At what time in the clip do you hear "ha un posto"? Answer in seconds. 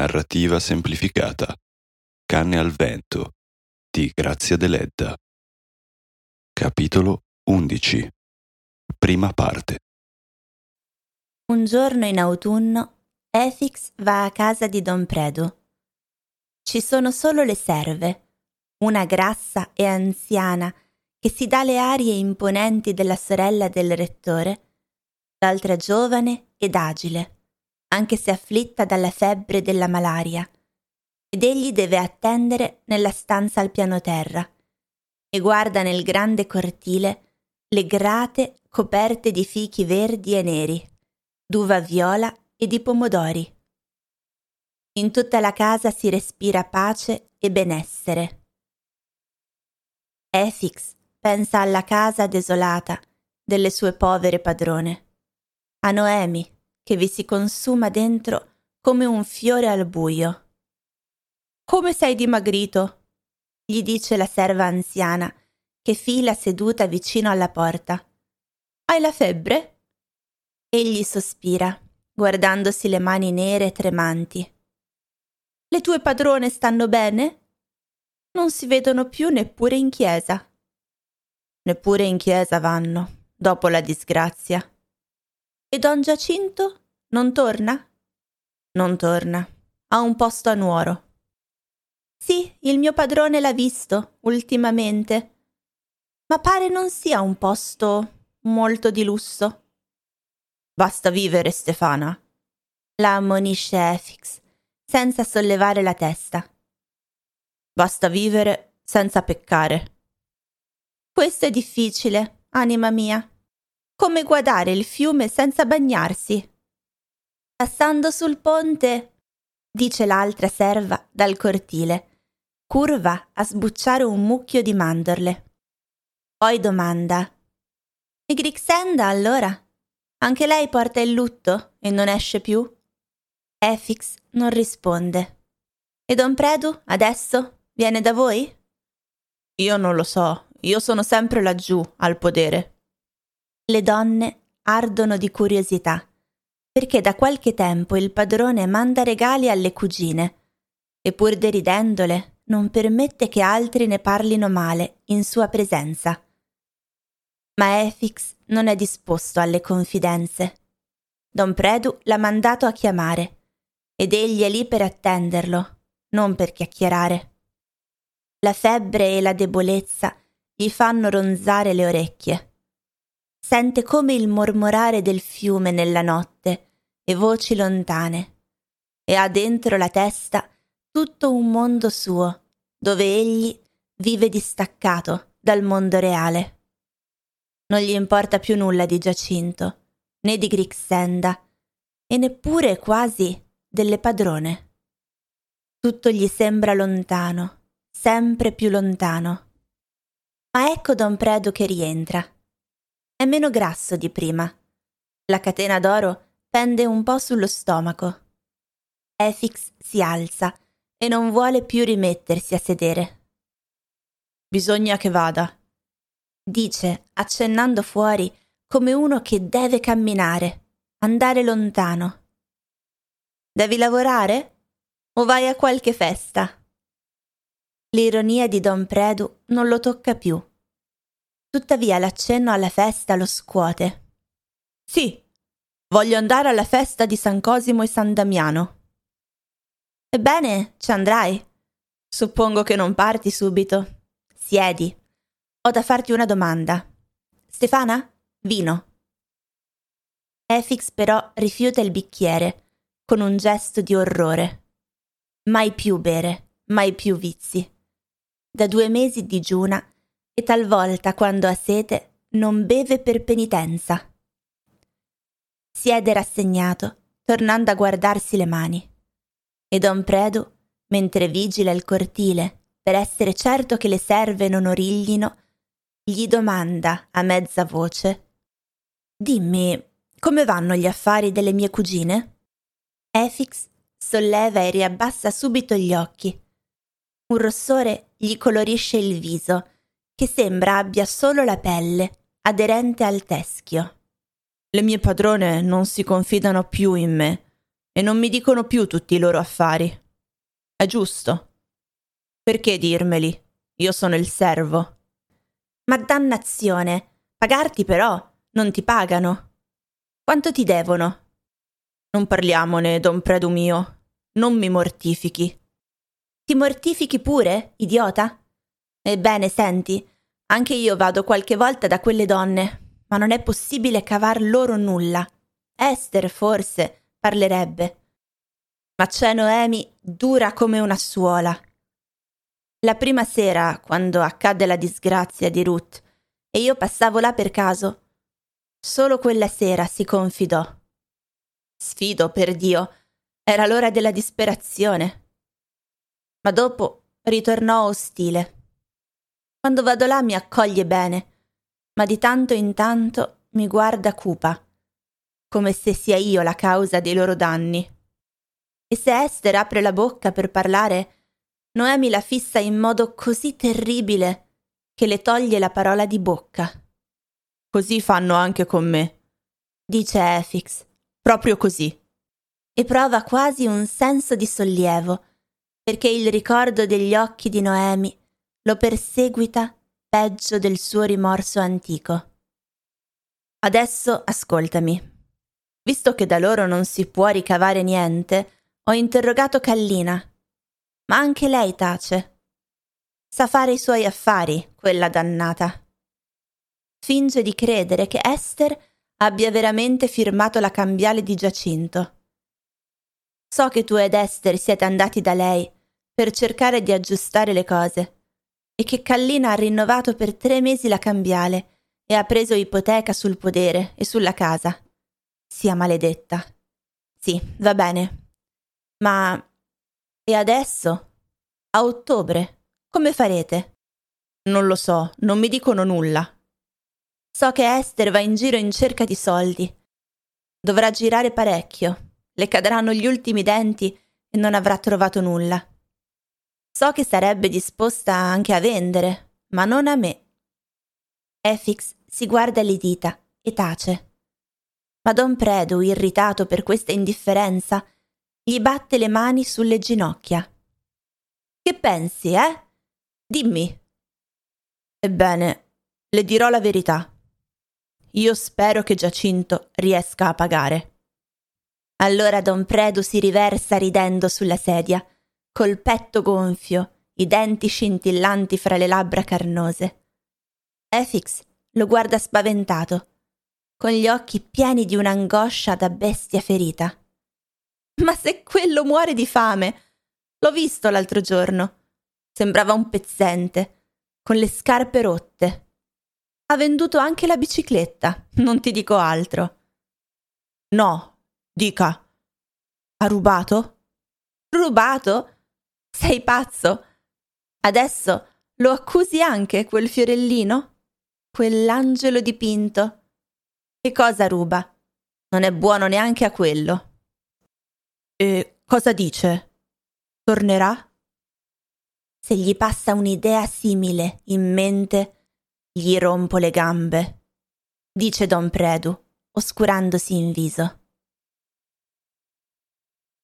89.92-90.48